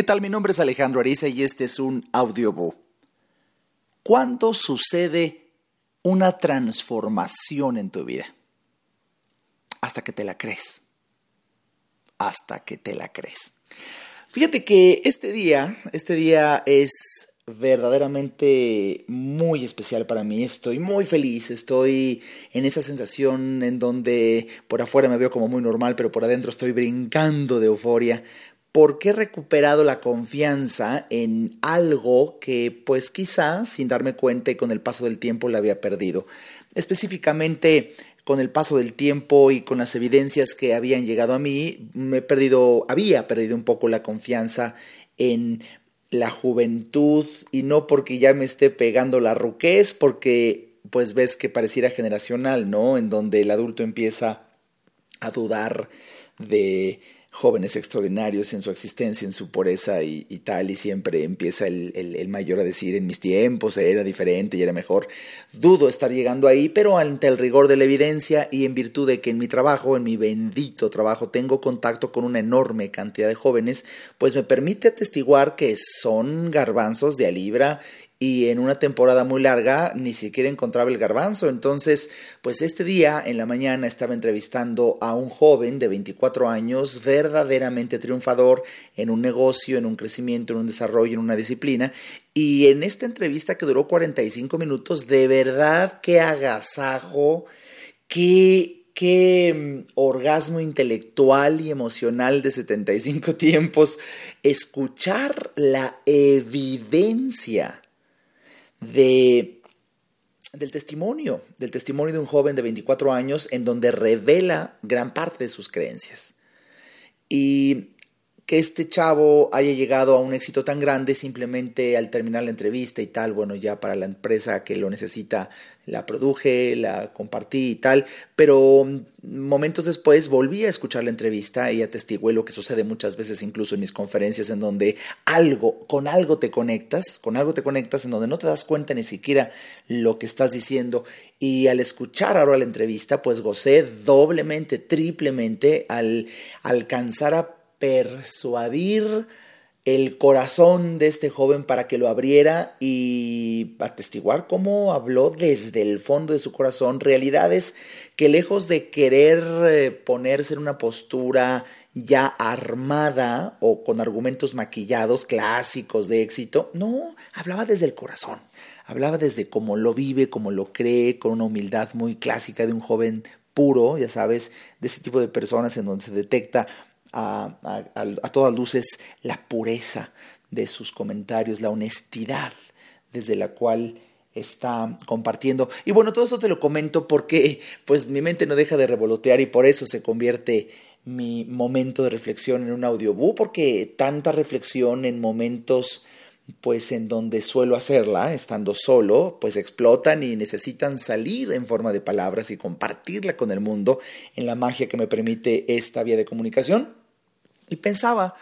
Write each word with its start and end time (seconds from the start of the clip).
¿Qué 0.00 0.04
tal? 0.04 0.22
Mi 0.22 0.30
nombre 0.30 0.52
es 0.52 0.60
Alejandro 0.60 1.00
Ariza 1.00 1.28
y 1.28 1.42
este 1.42 1.64
es 1.64 1.78
un 1.78 2.00
audiobook. 2.12 2.74
¿Cuándo 4.02 4.54
sucede 4.54 5.50
una 6.00 6.38
transformación 6.38 7.76
en 7.76 7.90
tu 7.90 8.06
vida? 8.06 8.24
Hasta 9.82 10.00
que 10.00 10.14
te 10.14 10.24
la 10.24 10.38
crees. 10.38 10.84
Hasta 12.16 12.60
que 12.60 12.78
te 12.78 12.94
la 12.94 13.12
crees. 13.12 13.50
Fíjate 14.30 14.64
que 14.64 15.02
este 15.04 15.32
día, 15.32 15.76
este 15.92 16.14
día 16.14 16.62
es 16.64 17.28
verdaderamente 17.58 19.04
muy 19.08 19.64
especial 19.64 20.06
para 20.06 20.24
mí. 20.24 20.44
Estoy 20.44 20.78
muy 20.78 21.04
feliz, 21.04 21.50
estoy 21.50 22.22
en 22.52 22.64
esa 22.64 22.80
sensación 22.80 23.62
en 23.62 23.78
donde 23.78 24.46
por 24.68 24.80
afuera 24.80 25.08
me 25.08 25.18
veo 25.18 25.30
como 25.30 25.48
muy 25.48 25.60
normal, 25.60 25.96
pero 25.96 26.12
por 26.12 26.24
adentro 26.24 26.50
estoy 26.50 26.72
brincando 26.72 27.60
de 27.60 27.66
euforia 27.66 28.22
porque 28.72 29.08
he 29.10 29.12
recuperado 29.12 29.82
la 29.84 30.00
confianza 30.00 31.06
en 31.10 31.58
algo 31.60 32.38
que 32.40 32.70
pues 32.84 33.10
quizá 33.10 33.64
sin 33.64 33.88
darme 33.88 34.14
cuenta 34.14 34.50
y 34.50 34.54
con 34.54 34.70
el 34.70 34.80
paso 34.80 35.04
del 35.04 35.18
tiempo 35.18 35.48
la 35.48 35.58
había 35.58 35.80
perdido. 35.80 36.26
Específicamente 36.74 37.94
con 38.24 38.38
el 38.38 38.50
paso 38.50 38.76
del 38.76 38.92
tiempo 38.92 39.50
y 39.50 39.62
con 39.62 39.78
las 39.78 39.96
evidencias 39.96 40.54
que 40.54 40.74
habían 40.74 41.04
llegado 41.04 41.34
a 41.34 41.40
mí, 41.40 41.88
me 41.94 42.18
he 42.18 42.22
perdido, 42.22 42.86
había 42.88 43.26
perdido 43.26 43.56
un 43.56 43.64
poco 43.64 43.88
la 43.88 44.04
confianza 44.04 44.76
en 45.18 45.64
la 46.10 46.30
juventud 46.30 47.26
y 47.50 47.64
no 47.64 47.88
porque 47.88 48.18
ya 48.18 48.34
me 48.34 48.44
esté 48.44 48.70
pegando 48.70 49.18
la 49.18 49.34
ruquez, 49.34 49.94
porque 49.94 50.74
pues 50.90 51.14
ves 51.14 51.34
que 51.34 51.48
pareciera 51.48 51.90
generacional, 51.90 52.70
¿no? 52.70 52.98
En 52.98 53.10
donde 53.10 53.40
el 53.40 53.50
adulto 53.50 53.82
empieza 53.82 54.42
a 55.20 55.30
dudar 55.30 55.88
de 56.38 57.00
jóvenes 57.32 57.76
extraordinarios 57.76 58.52
en 58.52 58.60
su 58.60 58.70
existencia, 58.70 59.24
en 59.24 59.32
su 59.32 59.50
pureza 59.50 60.02
y, 60.02 60.24
tal, 60.44 60.70
y 60.70 60.76
siempre 60.76 61.22
empieza 61.22 61.66
el, 61.66 61.92
el, 61.94 62.28
mayor 62.28 62.58
a 62.58 62.64
decir 62.64 62.96
en 62.96 63.06
mis 63.06 63.20
tiempos 63.20 63.76
era 63.76 64.02
diferente 64.02 64.56
y 64.56 64.62
era 64.62 64.72
mejor. 64.72 65.06
Dudo 65.52 65.88
estar 65.88 66.10
llegando 66.10 66.48
ahí, 66.48 66.68
pero 66.68 66.98
ante 66.98 67.28
el 67.28 67.38
rigor 67.38 67.68
de 67.68 67.76
la 67.76 67.84
evidencia 67.84 68.48
y 68.50 68.64
en 68.64 68.74
virtud 68.74 69.06
de 69.06 69.20
que 69.20 69.30
en 69.30 69.38
mi 69.38 69.46
trabajo, 69.46 69.96
en 69.96 70.02
mi 70.02 70.16
bendito 70.16 70.90
trabajo, 70.90 71.28
tengo 71.28 71.60
contacto 71.60 72.12
con 72.12 72.24
una 72.24 72.40
enorme 72.40 72.90
cantidad 72.90 73.28
de 73.28 73.34
jóvenes, 73.34 73.84
pues 74.18 74.34
me 74.34 74.42
permite 74.42 74.88
atestiguar 74.88 75.54
que 75.54 75.76
son 75.76 76.50
garbanzos 76.50 77.16
de 77.16 77.26
a 77.26 77.30
libra 77.30 77.80
y 78.22 78.50
en 78.50 78.58
una 78.58 78.74
temporada 78.74 79.24
muy 79.24 79.40
larga 79.40 79.94
ni 79.96 80.12
siquiera 80.12 80.50
encontraba 80.50 80.90
el 80.90 80.98
garbanzo. 80.98 81.48
Entonces, 81.48 82.10
pues 82.42 82.60
este 82.60 82.84
día 82.84 83.22
en 83.24 83.38
la 83.38 83.46
mañana 83.46 83.86
estaba 83.86 84.12
entrevistando 84.12 84.98
a 85.00 85.14
un 85.14 85.30
joven 85.30 85.78
de 85.78 85.88
24 85.88 86.50
años 86.50 87.02
verdaderamente 87.02 87.98
triunfador 87.98 88.62
en 88.94 89.08
un 89.08 89.22
negocio, 89.22 89.78
en 89.78 89.86
un 89.86 89.96
crecimiento, 89.96 90.52
en 90.52 90.58
un 90.58 90.66
desarrollo, 90.66 91.14
en 91.14 91.20
una 91.20 91.34
disciplina. 91.34 91.94
Y 92.34 92.66
en 92.66 92.82
esta 92.82 93.06
entrevista 93.06 93.56
que 93.56 93.64
duró 93.64 93.88
45 93.88 94.58
minutos, 94.58 95.06
de 95.06 95.26
verdad 95.26 96.02
que 96.02 96.20
agasajo, 96.20 97.46
qué, 98.06 98.84
qué 98.92 99.84
mm, 99.86 99.92
orgasmo 99.94 100.60
intelectual 100.60 101.62
y 101.62 101.70
emocional 101.70 102.42
de 102.42 102.50
75 102.50 103.34
tiempos, 103.36 103.98
escuchar 104.42 105.52
la 105.56 105.96
evidencia 106.04 107.80
de, 108.80 109.62
del 110.52 110.70
testimonio, 110.70 111.42
del 111.58 111.70
testimonio 111.70 112.12
de 112.12 112.18
un 112.18 112.26
joven 112.26 112.56
de 112.56 112.62
24 112.62 113.12
años 113.12 113.48
en 113.50 113.64
donde 113.64 113.90
revela 113.90 114.78
gran 114.82 115.14
parte 115.14 115.44
de 115.44 115.50
sus 115.50 115.68
creencias. 115.68 116.34
Y 117.28 117.90
que 118.50 118.58
este 118.58 118.88
chavo 118.88 119.48
haya 119.52 119.70
llegado 119.72 120.16
a 120.16 120.20
un 120.20 120.34
éxito 120.34 120.64
tan 120.64 120.80
grande 120.80 121.14
simplemente 121.14 121.96
al 121.96 122.10
terminar 122.10 122.42
la 122.42 122.50
entrevista 122.50 123.00
y 123.00 123.06
tal, 123.06 123.32
bueno, 123.32 123.54
ya 123.54 123.78
para 123.78 123.94
la 123.94 124.06
empresa 124.06 124.64
que 124.64 124.74
lo 124.74 124.90
necesita 124.90 125.50
la 125.86 126.06
produje, 126.06 126.76
la 126.76 127.12
compartí 127.12 127.70
y 127.70 127.74
tal, 127.76 128.06
pero 128.36 128.84
mm, 128.84 129.48
momentos 129.48 129.84
después 129.84 130.28
volví 130.28 130.64
a 130.64 130.68
escuchar 130.68 131.04
la 131.04 131.10
entrevista 131.10 131.72
y 131.72 131.82
atestigué 131.82 132.32
lo 132.32 132.44
que 132.44 132.52
sucede 132.52 132.84
muchas 132.84 133.16
veces 133.16 133.42
incluso 133.42 133.74
en 133.74 133.80
mis 133.80 133.92
conferencias 133.92 134.50
en 134.50 134.60
donde 134.60 134.96
algo, 135.24 135.86
con 135.86 136.06
algo 136.06 136.38
te 136.38 136.50
conectas, 136.50 137.18
con 137.18 137.36
algo 137.36 137.54
te 137.54 137.62
conectas 137.62 138.04
en 138.04 138.10
donde 138.10 138.28
no 138.28 138.38
te 138.38 138.46
das 138.46 138.64
cuenta 138.64 138.94
ni 138.94 139.02
siquiera 139.02 139.50
lo 139.88 140.18
que 140.18 140.26
estás 140.26 140.52
diciendo. 140.52 141.04
Y 141.38 141.68
al 141.68 141.80
escuchar 141.80 142.36
ahora 142.36 142.58
la 142.58 142.64
entrevista 142.64 143.22
pues 143.22 143.40
gocé 143.40 143.82
doblemente, 143.82 144.78
triplemente 144.78 145.86
al 145.88 146.26
alcanzar 146.62 147.34
a 147.34 147.56
persuadir 147.78 149.26
el 149.84 150.18
corazón 150.18 150.98
de 150.98 151.06
este 151.06 151.30
joven 151.30 151.64
para 151.64 151.88
que 151.88 151.96
lo 151.96 152.08
abriera 152.08 152.76
y 152.80 153.76
atestiguar 153.78 154.46
cómo 154.46 154.92
habló 154.92 155.30
desde 155.30 155.80
el 155.80 155.98
fondo 155.98 156.34
de 156.34 156.38
su 156.38 156.52
corazón 156.52 157.00
realidades 157.00 157.76
que 158.16 158.28
lejos 158.28 158.68
de 158.68 158.90
querer 158.90 159.42
eh, 159.68 159.90
ponerse 159.90 160.52
en 160.54 160.60
una 160.60 160.76
postura 160.76 161.64
ya 161.94 162.26
armada 162.26 163.56
o 163.60 163.82
con 163.82 164.00
argumentos 164.00 164.54
maquillados 164.54 165.26
clásicos 165.26 166.08
de 166.08 166.22
éxito, 166.22 166.70
no, 166.72 167.16
hablaba 167.32 167.64
desde 167.64 167.86
el 167.86 167.94
corazón, 167.94 168.38
hablaba 168.86 169.18
desde 169.18 169.48
cómo 169.48 169.76
lo 169.76 169.92
vive, 169.94 170.30
cómo 170.30 170.50
lo 170.50 170.72
cree, 170.72 171.18
con 171.18 171.32
una 171.32 171.44
humildad 171.44 171.88
muy 171.94 172.16
clásica 172.16 172.66
de 172.66 172.72
un 172.72 172.80
joven 172.80 173.24
puro, 173.54 173.98
ya 173.98 174.08
sabes, 174.08 174.52
de 174.78 174.86
ese 174.86 175.00
tipo 175.00 175.20
de 175.20 175.28
personas 175.28 175.76
en 175.76 175.86
donde 175.86 176.04
se 176.04 176.12
detecta 176.12 176.68
a, 177.12 178.30
todas 178.32 178.54
luces 178.54 178.98
la 179.22 179.36
pureza 179.48 180.12
de 180.50 180.66
sus 180.66 180.92
comentarios, 180.92 181.60
la 181.60 181.70
honestidad 181.70 182.52
desde 183.12 183.36
la 183.36 183.48
cual 183.48 184.00
está 184.34 184.96
compartiendo. 185.06 185.68
Y 185.84 185.92
bueno, 185.92 186.12
todo 186.12 186.24
eso 186.24 186.38
te 186.38 186.48
lo 186.48 186.60
comento 186.60 187.08
porque 187.08 187.60
pues 187.84 188.08
mi 188.08 188.20
mente 188.22 188.46
no 188.46 188.54
deja 188.54 188.76
de 188.76 188.86
revolotear 188.86 189.40
y 189.40 189.46
por 189.46 189.66
eso 189.66 189.86
se 189.86 190.02
convierte 190.02 190.70
mi 191.04 191.44
momento 191.46 192.04
de 192.04 192.10
reflexión 192.10 192.62
en 192.62 192.72
un 192.72 192.84
audiobook, 192.84 193.36
porque 193.36 193.92
tanta 193.96 194.32
reflexión 194.32 195.04
en 195.04 195.20
momentos 195.20 196.06
pues 196.60 196.90
en 196.92 197.08
donde 197.08 197.42
suelo 197.42 197.76
hacerla, 197.76 198.34
estando 198.34 198.74
solo, 198.74 199.38
pues 199.40 199.56
explotan 199.56 200.22
y 200.22 200.36
necesitan 200.36 200.98
salir 200.98 201.52
en 201.52 201.66
forma 201.66 201.92
de 201.92 202.00
palabras 202.00 202.50
y 202.50 202.56
compartirla 202.56 203.36
con 203.36 203.50
el 203.50 203.60
mundo 203.60 204.00
en 204.36 204.46
la 204.46 204.56
magia 204.56 204.88
que 204.88 204.96
me 204.96 205.06
permite 205.06 205.76
esta 205.76 206.02
vía 206.02 206.16
de 206.16 206.24
comunicación. 206.24 206.99
Y 207.70 207.76
pensaba, 207.76 208.34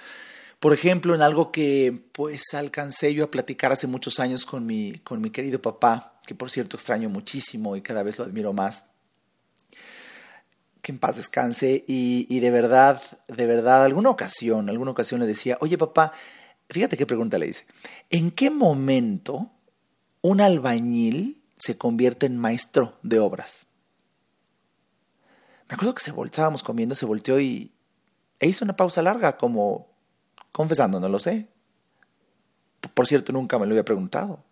por 0.58 0.72
ejemplo, 0.72 1.14
en 1.14 1.22
algo 1.22 1.52
que 1.52 2.02
pues 2.12 2.54
alcancé 2.54 3.14
yo 3.14 3.24
a 3.24 3.30
platicar 3.30 3.70
hace 3.70 3.86
muchos 3.86 4.18
años 4.18 4.44
con 4.44 4.66
mi, 4.66 4.94
con 5.04 5.20
mi 5.20 5.30
querido 5.30 5.62
papá, 5.62 6.18
que 6.26 6.34
por 6.34 6.50
cierto 6.50 6.76
extraño 6.76 7.08
muchísimo 7.08 7.76
y 7.76 7.82
cada 7.82 8.02
vez 8.02 8.18
lo 8.18 8.24
admiro 8.24 8.52
más. 8.52 8.86
Que 10.82 10.92
en 10.92 10.98
paz 10.98 11.16
descanse 11.16 11.84
y, 11.86 12.26
y 12.28 12.40
de 12.40 12.50
verdad, 12.50 13.00
de 13.28 13.46
verdad, 13.46 13.84
alguna 13.84 14.10
ocasión, 14.10 14.70
alguna 14.70 14.90
ocasión 14.90 15.20
le 15.20 15.26
decía, 15.26 15.58
oye 15.60 15.76
papá, 15.76 16.10
fíjate 16.70 16.96
qué 16.96 17.06
pregunta 17.06 17.38
le 17.38 17.48
hice, 17.48 17.66
¿en 18.10 18.30
qué 18.30 18.50
momento 18.50 19.50
un 20.22 20.40
albañil 20.40 21.42
se 21.58 21.76
convierte 21.76 22.26
en 22.26 22.38
maestro 22.38 22.98
de 23.02 23.18
obras? 23.18 23.66
Me 25.68 25.74
acuerdo 25.74 25.94
que 25.94 26.02
se 26.02 26.14
estábamos 26.24 26.62
comiendo, 26.62 26.94
se 26.94 27.04
volteó 27.04 27.38
y, 27.38 27.72
e 28.40 28.46
hizo 28.46 28.64
una 28.64 28.76
pausa 28.76 29.02
larga, 29.02 29.36
como 29.36 29.88
confesando, 30.52 31.00
no 31.00 31.08
lo 31.08 31.18
sé. 31.18 31.48
Por 32.94 33.06
cierto, 33.06 33.32
nunca 33.32 33.58
me 33.58 33.66
lo 33.66 33.72
había 33.72 33.84
preguntado. 33.84 34.44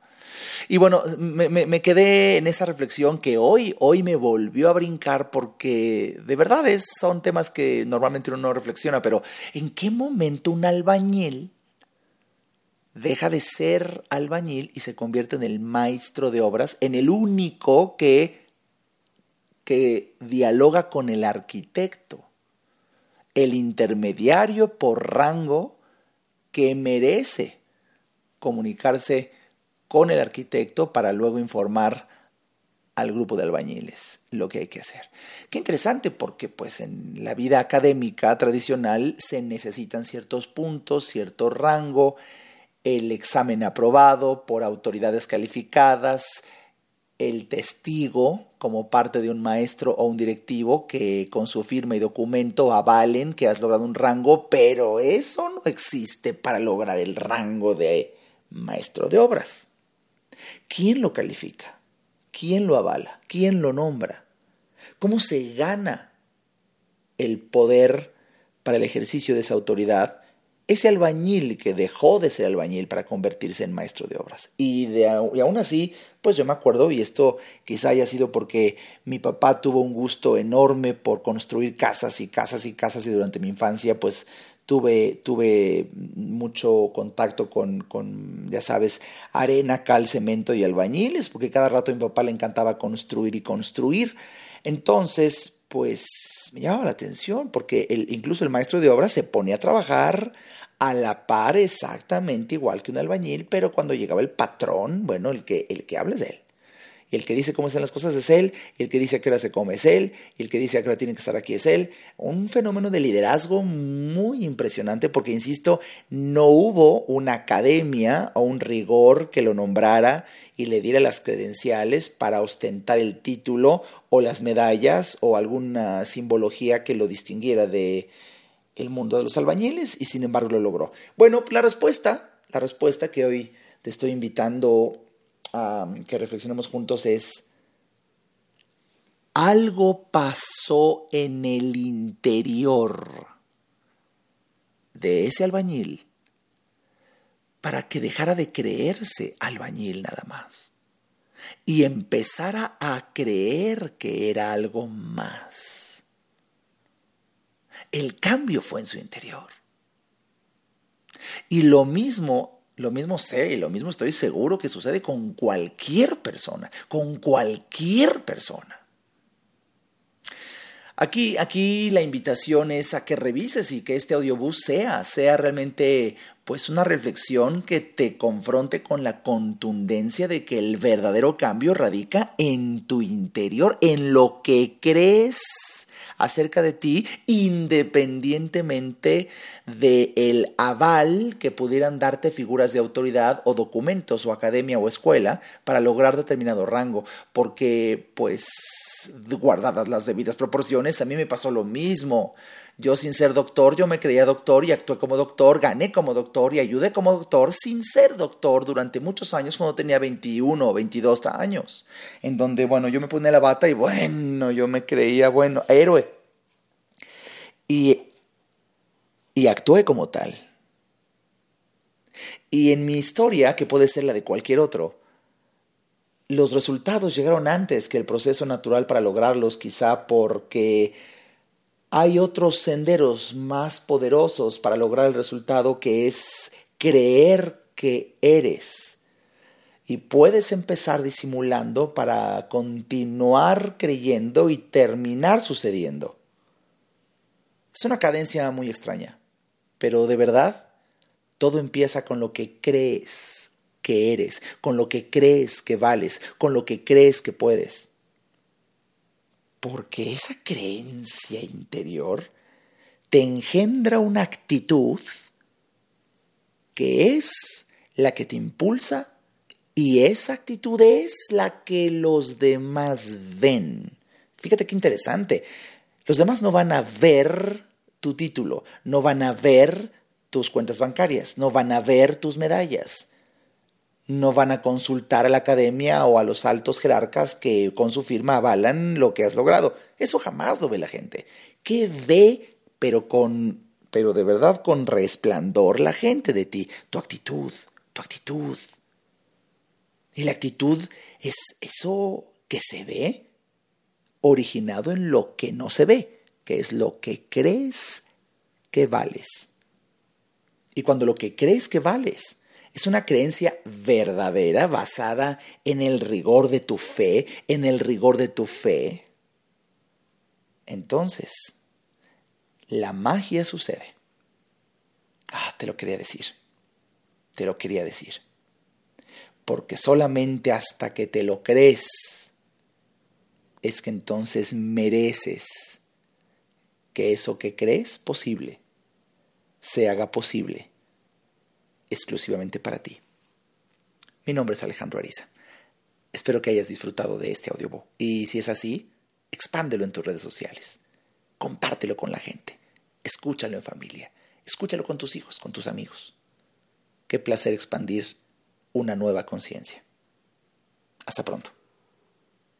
Y 0.68 0.78
bueno, 0.78 1.02
me, 1.18 1.82
quedé 1.82 2.36
en 2.36 2.46
esa 2.46 2.64
reflexión 2.64 3.18
que 3.18 3.38
hoy, 3.38 3.74
hoy 3.78 4.02
me 4.02 4.16
volvió 4.16 4.68
a 4.68 4.72
brincar 4.72 5.30
porque 5.30 6.20
de 6.24 6.36
verdad 6.36 6.66
es, 6.66 6.86
son 6.98 7.22
temas 7.22 7.50
que 7.50 7.84
normalmente 7.86 8.30
uno 8.30 8.42
no 8.42 8.52
reflexiona, 8.52 9.02
pero 9.02 9.22
¿en 9.54 9.70
qué 9.70 9.90
momento 9.90 10.50
un 10.50 10.64
albañil 10.64 11.52
deja 12.94 13.30
de 13.30 13.40
ser 13.40 14.04
albañil 14.10 14.70
y 14.74 14.80
se 14.80 14.94
convierte 14.94 15.36
en 15.36 15.42
el 15.42 15.60
maestro 15.60 16.30
de 16.30 16.40
obras, 16.40 16.78
en 16.80 16.94
el 16.94 17.10
único 17.10 17.96
que, 17.96 18.46
que 19.64 20.16
dialoga 20.20 20.90
con 20.90 21.08
el 21.08 21.24
arquitecto? 21.24 22.25
El 23.36 23.54
intermediario 23.54 24.78
por 24.78 25.14
rango 25.14 25.76
que 26.50 26.74
merece 26.74 27.58
comunicarse 28.38 29.30
con 29.88 30.10
el 30.10 30.18
arquitecto 30.18 30.92
para 30.92 31.12
luego 31.12 31.38
informar 31.38 32.08
al 32.94 33.12
grupo 33.12 33.36
de 33.36 33.42
albañiles 33.42 34.20
lo 34.30 34.48
que 34.48 34.60
hay 34.60 34.66
que 34.68 34.80
hacer. 34.80 35.10
Qué 35.50 35.58
interesante 35.58 36.10
porque 36.10 36.48
pues 36.48 36.80
en 36.80 37.24
la 37.24 37.34
vida 37.34 37.60
académica 37.60 38.36
tradicional 38.38 39.14
se 39.18 39.42
necesitan 39.42 40.06
ciertos 40.06 40.46
puntos, 40.46 41.04
cierto 41.04 41.50
rango, 41.50 42.16
el 42.84 43.12
examen 43.12 43.62
aprobado 43.62 44.46
por 44.46 44.64
autoridades 44.64 45.26
calificadas, 45.26 46.44
el 47.18 47.48
testigo 47.48 48.45
como 48.58 48.88
parte 48.88 49.20
de 49.20 49.30
un 49.30 49.42
maestro 49.42 49.92
o 49.92 50.04
un 50.04 50.16
directivo 50.16 50.86
que 50.86 51.28
con 51.30 51.46
su 51.46 51.62
firma 51.62 51.96
y 51.96 51.98
documento 51.98 52.72
avalen 52.72 53.34
que 53.34 53.48
has 53.48 53.60
logrado 53.60 53.84
un 53.84 53.94
rango, 53.94 54.48
pero 54.48 55.00
eso 55.00 55.50
no 55.50 55.62
existe 55.64 56.34
para 56.34 56.58
lograr 56.58 56.98
el 56.98 57.16
rango 57.16 57.74
de 57.74 58.14
maestro 58.50 59.08
de 59.08 59.18
obras. 59.18 59.68
¿Quién 60.68 61.00
lo 61.00 61.12
califica? 61.12 61.78
¿Quién 62.30 62.66
lo 62.66 62.76
avala? 62.76 63.20
¿Quién 63.28 63.62
lo 63.62 63.72
nombra? 63.72 64.24
¿Cómo 64.98 65.20
se 65.20 65.54
gana 65.54 66.12
el 67.18 67.38
poder 67.38 68.14
para 68.62 68.76
el 68.76 68.82
ejercicio 68.82 69.34
de 69.34 69.40
esa 69.40 69.54
autoridad? 69.54 70.20
Ese 70.68 70.88
albañil 70.88 71.58
que 71.58 71.74
dejó 71.74 72.18
de 72.18 72.30
ser 72.30 72.46
albañil 72.46 72.88
para 72.88 73.06
convertirse 73.06 73.62
en 73.62 73.72
maestro 73.72 74.08
de 74.08 74.16
obras. 74.16 74.50
Y, 74.56 74.88
y 74.88 75.04
aún 75.04 75.58
así, 75.58 75.94
pues 76.22 76.36
yo 76.36 76.44
me 76.44 76.52
acuerdo, 76.52 76.90
y 76.90 77.00
esto 77.00 77.36
quizá 77.64 77.90
haya 77.90 78.06
sido 78.06 78.32
porque 78.32 78.76
mi 79.04 79.20
papá 79.20 79.60
tuvo 79.60 79.80
un 79.80 79.94
gusto 79.94 80.36
enorme 80.36 80.92
por 80.94 81.22
construir 81.22 81.76
casas 81.76 82.20
y 82.20 82.26
casas 82.26 82.66
y 82.66 82.72
casas, 82.72 83.06
y 83.06 83.10
durante 83.10 83.38
mi 83.38 83.48
infancia, 83.48 84.00
pues 84.00 84.26
tuve, 84.66 85.20
tuve 85.22 85.88
mucho 86.16 86.90
contacto 86.92 87.48
con, 87.48 87.82
con, 87.82 88.50
ya 88.50 88.60
sabes, 88.60 89.00
arena, 89.32 89.84
cal, 89.84 90.08
cemento 90.08 90.52
y 90.52 90.64
albañiles, 90.64 91.28
porque 91.28 91.50
cada 91.52 91.68
rato 91.68 91.92
a 91.92 91.94
mi 91.94 92.00
papá 92.00 92.24
le 92.24 92.32
encantaba 92.32 92.76
construir 92.76 93.36
y 93.36 93.40
construir. 93.40 94.16
Entonces, 94.64 95.55
pues 95.68 96.50
me 96.52 96.60
llamaba 96.60 96.84
la 96.84 96.90
atención, 96.90 97.50
porque 97.50 97.86
el, 97.90 98.12
incluso 98.12 98.44
el 98.44 98.50
maestro 98.50 98.80
de 98.80 98.90
obra 98.90 99.08
se 99.08 99.22
pone 99.22 99.52
a 99.54 99.60
trabajar 99.60 100.32
a 100.78 100.94
la 100.94 101.26
par 101.26 101.56
exactamente 101.56 102.54
igual 102.54 102.82
que 102.82 102.90
un 102.90 102.98
albañil, 102.98 103.46
pero 103.46 103.72
cuando 103.72 103.94
llegaba 103.94 104.20
el 104.20 104.30
patrón, 104.30 105.06
bueno, 105.06 105.30
el 105.30 105.44
que, 105.44 105.66
el 105.68 105.84
que 105.84 105.98
habla 105.98 106.14
es 106.14 106.22
él. 106.22 106.45
Y 107.10 107.16
el 107.16 107.24
que 107.24 107.34
dice 107.34 107.52
cómo 107.52 107.68
están 107.68 107.82
las 107.82 107.92
cosas 107.92 108.14
es 108.16 108.30
él, 108.30 108.52
y 108.78 108.82
el 108.82 108.88
que 108.88 108.98
dice 108.98 109.16
a 109.16 109.20
qué 109.20 109.28
hora 109.28 109.38
se 109.38 109.52
come 109.52 109.74
es 109.74 109.84
él, 109.84 110.12
y 110.36 110.42
el 110.42 110.48
que 110.48 110.58
dice 110.58 110.78
a 110.78 110.82
qué 110.82 110.88
hora 110.88 110.98
tiene 110.98 111.14
que 111.14 111.20
estar 111.20 111.36
aquí 111.36 111.54
es 111.54 111.66
él. 111.66 111.90
Un 112.16 112.48
fenómeno 112.48 112.90
de 112.90 113.00
liderazgo 113.00 113.62
muy 113.62 114.44
impresionante 114.44 115.08
porque, 115.08 115.30
insisto, 115.30 115.80
no 116.10 116.46
hubo 116.46 117.02
una 117.02 117.34
academia 117.34 118.32
o 118.34 118.40
un 118.40 118.60
rigor 118.60 119.30
que 119.30 119.42
lo 119.42 119.54
nombrara 119.54 120.24
y 120.56 120.66
le 120.66 120.80
diera 120.80 121.00
las 121.00 121.20
credenciales 121.20 122.10
para 122.10 122.42
ostentar 122.42 122.98
el 122.98 123.18
título 123.18 123.82
o 124.08 124.20
las 124.20 124.42
medallas 124.42 125.18
o 125.20 125.36
alguna 125.36 126.04
simbología 126.04 126.82
que 126.82 126.94
lo 126.94 127.06
distinguiera 127.06 127.66
de 127.66 128.08
el 128.74 128.90
mundo 128.90 129.16
de 129.16 129.24
los 129.24 129.36
albañiles 129.36 129.96
y 130.00 130.04
sin 130.04 130.22
embargo 130.22 130.50
lo 130.50 130.60
logró. 130.60 130.92
Bueno, 131.16 131.44
la 131.50 131.62
respuesta, 131.62 132.30
la 132.52 132.60
respuesta 132.60 133.10
que 133.10 133.24
hoy 133.24 133.52
te 133.82 133.90
estoy 133.90 134.10
invitando 134.10 135.05
que 136.06 136.18
reflexionemos 136.18 136.68
juntos 136.68 137.06
es, 137.06 137.50
algo 139.34 140.08
pasó 140.10 141.06
en 141.12 141.44
el 141.44 141.76
interior 141.76 143.26
de 144.94 145.26
ese 145.26 145.44
albañil 145.44 146.06
para 147.60 147.82
que 147.82 148.00
dejara 148.00 148.34
de 148.34 148.50
creerse 148.50 149.36
albañil 149.40 150.02
nada 150.02 150.22
más 150.26 150.72
y 151.64 151.84
empezara 151.84 152.76
a 152.80 153.12
creer 153.12 153.96
que 153.98 154.30
era 154.30 154.52
algo 154.52 154.86
más. 154.86 156.04
El 157.92 158.18
cambio 158.18 158.62
fue 158.62 158.80
en 158.80 158.86
su 158.86 158.98
interior. 158.98 159.48
Y 161.48 161.62
lo 161.62 161.84
mismo 161.84 162.55
lo 162.76 162.90
mismo 162.90 163.18
sé 163.18 163.52
y 163.52 163.56
lo 163.56 163.70
mismo 163.70 163.90
estoy 163.90 164.12
seguro 164.12 164.58
que 164.58 164.68
sucede 164.68 165.00
con 165.00 165.32
cualquier 165.32 166.16
persona, 166.16 166.70
con 166.88 167.16
cualquier 167.16 168.20
persona. 168.20 168.80
Aquí, 170.98 171.36
aquí 171.36 171.90
la 171.90 172.00
invitación 172.00 172.70
es 172.70 172.94
a 172.94 173.04
que 173.04 173.16
revises 173.16 173.70
y 173.72 173.82
que 173.82 173.96
este 173.96 174.14
audiobús 174.14 174.60
sea, 174.60 175.04
sea 175.04 175.36
realmente 175.36 176.16
pues 176.44 176.68
una 176.68 176.84
reflexión 176.84 177.60
que 177.62 177.80
te 177.80 178.16
confronte 178.16 178.82
con 178.82 179.04
la 179.04 179.20
contundencia 179.20 180.28
de 180.28 180.44
que 180.44 180.58
el 180.58 180.76
verdadero 180.76 181.36
cambio 181.36 181.74
radica 181.74 182.34
en 182.38 182.86
tu 182.86 183.02
interior, 183.02 183.76
en 183.80 184.12
lo 184.12 184.40
que 184.42 184.78
crees 184.80 185.85
acerca 186.18 186.62
de 186.62 186.72
ti, 186.72 187.06
independientemente 187.26 189.28
del 189.66 190.12
el 190.16 190.54
aval 190.56 191.36
que 191.38 191.50
pudieran 191.50 191.98
darte 191.98 192.30
figuras 192.30 192.72
de 192.72 192.78
autoridad 192.78 193.42
o 193.44 193.54
documentos 193.54 194.26
o 194.26 194.32
academia 194.32 194.78
o 194.78 194.88
escuela 194.88 195.40
para 195.64 195.80
lograr 195.80 196.16
determinado 196.16 196.66
rango, 196.66 197.04
porque 197.32 198.10
pues 198.14 198.46
guardadas 199.40 199.88
las 199.88 200.06
debidas 200.06 200.36
proporciones, 200.36 201.00
a 201.00 201.04
mí 201.04 201.16
me 201.16 201.26
pasó 201.26 201.50
lo 201.50 201.64
mismo. 201.64 202.34
Yo 202.78 202.94
sin 202.94 203.14
ser 203.14 203.32
doctor, 203.32 203.74
yo 203.74 203.86
me 203.86 203.98
creía 203.98 204.26
doctor 204.26 204.66
y 204.66 204.72
actué 204.72 204.98
como 204.98 205.16
doctor, 205.16 205.60
gané 205.60 205.90
como 205.92 206.12
doctor 206.12 206.52
y 206.52 206.58
ayudé 206.58 206.92
como 206.92 207.12
doctor 207.12 207.54
sin 207.54 207.82
ser 207.82 208.18
doctor 208.18 208.66
durante 208.66 209.00
muchos 209.00 209.32
años 209.32 209.56
cuando 209.56 209.74
tenía 209.74 209.98
21 209.98 210.68
o 210.68 210.74
22 210.74 211.24
años. 211.26 211.86
En 212.20 212.36
donde, 212.36 212.66
bueno, 212.66 212.88
yo 212.88 213.00
me 213.00 213.08
puse 213.08 213.30
la 213.30 213.40
bata 213.40 213.66
y 213.66 213.72
bueno, 213.72 214.50
yo 214.50 214.68
me 214.68 214.84
creía, 214.84 215.30
bueno, 215.30 215.62
héroe. 215.68 216.06
Y, 217.66 218.02
y 219.34 219.46
actué 219.46 219.84
como 219.84 220.10
tal. 220.10 220.34
Y 222.50 222.72
en 222.72 222.84
mi 222.84 222.98
historia, 222.98 223.56
que 223.56 223.64
puede 223.64 223.88
ser 223.88 224.04
la 224.04 224.12
de 224.12 224.22
cualquier 224.22 224.60
otro, 224.60 224.96
los 226.28 226.52
resultados 226.52 227.16
llegaron 227.16 227.48
antes 227.48 227.88
que 227.88 227.96
el 227.96 228.04
proceso 228.04 228.44
natural 228.44 228.86
para 228.86 229.00
lograrlos, 229.00 229.56
quizá 229.56 230.06
porque 230.06 230.92
hay 231.90 232.18
otros 232.18 232.58
senderos 232.58 233.34
más 233.34 233.80
poderosos 233.80 234.58
para 234.58 234.76
lograr 234.76 235.06
el 235.06 235.14
resultado 235.14 235.78
que 235.80 236.06
es 236.06 236.52
creer 236.78 237.60
que 237.74 238.16
eres. 238.20 238.98
Y 239.86 239.98
puedes 239.98 240.50
empezar 240.50 241.02
disimulando 241.02 241.94
para 241.94 242.48
continuar 242.48 243.76
creyendo 243.78 244.50
y 244.50 244.58
terminar 244.58 245.40
sucediendo. 245.40 246.18
Es 247.74 247.84
una 247.84 247.98
cadencia 247.98 248.50
muy 248.50 248.68
extraña, 248.68 249.18
pero 249.78 250.06
de 250.06 250.16
verdad 250.16 250.68
todo 251.38 251.58
empieza 251.58 252.04
con 252.04 252.18
lo 252.18 252.32
que 252.32 252.58
crees 252.60 253.50
que 253.82 254.12
eres, 254.12 254.42
con 254.60 254.76
lo 254.76 254.88
que 254.88 255.08
crees 255.08 255.62
que 255.62 255.76
vales, 255.76 256.20
con 256.38 256.52
lo 256.52 256.64
que 256.64 256.82
crees 256.82 257.22
que 257.22 257.32
puedes. 257.32 257.95
Porque 259.68 260.12
esa 260.12 260.36
creencia 260.44 261.40
interior 261.40 262.30
te 263.10 263.20
engendra 263.20 263.98
una 263.98 264.22
actitud 264.22 265.00
que 266.74 267.16
es 267.16 267.66
la 267.96 268.12
que 268.12 268.26
te 268.26 268.36
impulsa 268.36 269.12
y 269.74 270.04
esa 270.04 270.34
actitud 270.34 270.80
es 270.80 271.26
la 271.30 271.64
que 271.64 271.90
los 271.90 272.38
demás 272.38 273.18
ven. 273.40 273.90
Fíjate 274.36 274.66
qué 274.66 274.76
interesante. 274.76 275.42
Los 276.06 276.18
demás 276.18 276.42
no 276.42 276.52
van 276.52 276.70
a 276.70 276.82
ver 276.82 277.64
tu 277.98 278.14
título, 278.14 278.62
no 278.84 279.02
van 279.02 279.24
a 279.24 279.32
ver 279.32 279.90
tus 280.30 280.48
cuentas 280.48 280.78
bancarias, 280.78 281.38
no 281.38 281.50
van 281.50 281.72
a 281.72 281.80
ver 281.80 282.14
tus 282.14 282.38
medallas 282.38 283.15
no 284.06 284.32
van 284.32 284.52
a 284.52 284.62
consultar 284.62 285.26
a 285.26 285.28
la 285.28 285.38
academia 285.38 286.06
o 286.06 286.18
a 286.18 286.24
los 286.24 286.44
altos 286.44 286.78
jerarcas 286.78 287.34
que 287.34 287.72
con 287.74 287.90
su 287.90 288.02
firma 288.02 288.36
avalan 288.36 288.98
lo 288.98 289.14
que 289.14 289.24
has 289.24 289.34
logrado. 289.34 289.76
Eso 289.98 290.18
jamás 290.18 290.60
lo 290.60 290.68
ve 290.68 290.78
la 290.78 290.86
gente. 290.86 291.26
¿Qué 291.62 291.90
ve, 292.06 292.58
pero 292.78 293.08
con, 293.08 293.64
pero 293.90 294.12
de 294.12 294.22
verdad 294.22 294.62
con 294.62 294.86
resplandor 294.86 295.80
la 295.80 295.92
gente 295.92 296.32
de 296.32 296.46
ti? 296.46 296.68
Tu 296.90 296.98
actitud, 296.98 297.52
tu 297.92 298.00
actitud. 298.00 298.58
Y 300.14 300.22
la 300.22 300.32
actitud 300.32 300.82
es 301.20 301.36
eso 301.60 302.32
que 302.48 302.60
se 302.60 302.84
ve 302.84 303.26
originado 304.20 304.92
en 304.92 305.10
lo 305.10 305.34
que 305.36 305.52
no 305.52 305.68
se 305.68 305.84
ve, 305.84 306.22
que 306.44 306.60
es 306.60 306.72
lo 306.72 307.00
que 307.00 307.24
crees 307.28 308.04
que 308.70 308.86
vales. 308.86 309.50
Y 310.74 310.82
cuando 310.82 311.06
lo 311.06 311.14
que 311.14 311.34
crees 311.34 311.68
que 311.68 311.80
vales 311.80 312.42
es 312.76 312.86
una 312.86 313.06
creencia 313.06 313.58
verdadera 313.64 314.66
basada 314.66 315.38
en 315.64 315.80
el 315.80 315.98
rigor 315.98 316.50
de 316.50 316.60
tu 316.60 316.76
fe, 316.76 317.26
en 317.48 317.64
el 317.64 317.78
rigor 317.78 318.18
de 318.18 318.28
tu 318.28 318.44
fe. 318.44 319.06
Entonces, 320.66 321.54
la 322.68 322.92
magia 322.92 323.46
sucede. 323.46 323.94
Ah, 325.32 325.54
te 325.56 325.64
lo 325.64 325.78
quería 325.78 325.96
decir. 325.96 326.26
Te 327.34 327.46
lo 327.46 327.56
quería 327.56 327.82
decir. 327.82 328.20
Porque 329.46 329.78
solamente 329.78 330.52
hasta 330.52 330.92
que 330.92 331.06
te 331.06 331.22
lo 331.22 331.42
crees 331.42 332.32
es 333.62 333.80
que 333.80 333.88
entonces 333.88 334.52
mereces 334.52 335.80
que 336.92 337.12
eso 337.12 337.38
que 337.38 337.56
crees 337.56 337.98
posible 337.98 338.60
se 339.60 339.88
haga 339.88 340.10
posible 340.10 340.75
exclusivamente 341.90 342.58
para 342.58 342.78
ti. 342.78 343.00
Mi 344.24 344.32
nombre 344.32 344.54
es 344.54 344.62
Alejandro 344.62 344.98
Ariza. 344.98 345.28
Espero 346.12 346.42
que 346.42 346.50
hayas 346.50 346.68
disfrutado 346.68 347.18
de 347.18 347.30
este 347.30 347.50
audiobook. 347.50 347.84
Y 347.98 348.26
si 348.26 348.38
es 348.38 348.48
así, 348.48 348.90
expándelo 349.30 349.84
en 349.84 349.92
tus 349.92 350.04
redes 350.04 350.22
sociales. 350.22 350.80
Compártelo 351.38 351.96
con 351.96 352.10
la 352.10 352.18
gente. 352.18 352.58
Escúchalo 353.04 353.56
en 353.56 353.62
familia. 353.62 354.10
Escúchalo 354.44 354.84
con 354.84 354.98
tus 354.98 355.14
hijos, 355.16 355.38
con 355.38 355.52
tus 355.52 355.66
amigos. 355.66 356.14
Qué 357.06 357.18
placer 357.18 357.52
expandir 357.52 358.16
una 358.72 358.96
nueva 358.96 359.26
conciencia. 359.26 359.82
Hasta 361.04 361.24
pronto. 361.24 361.50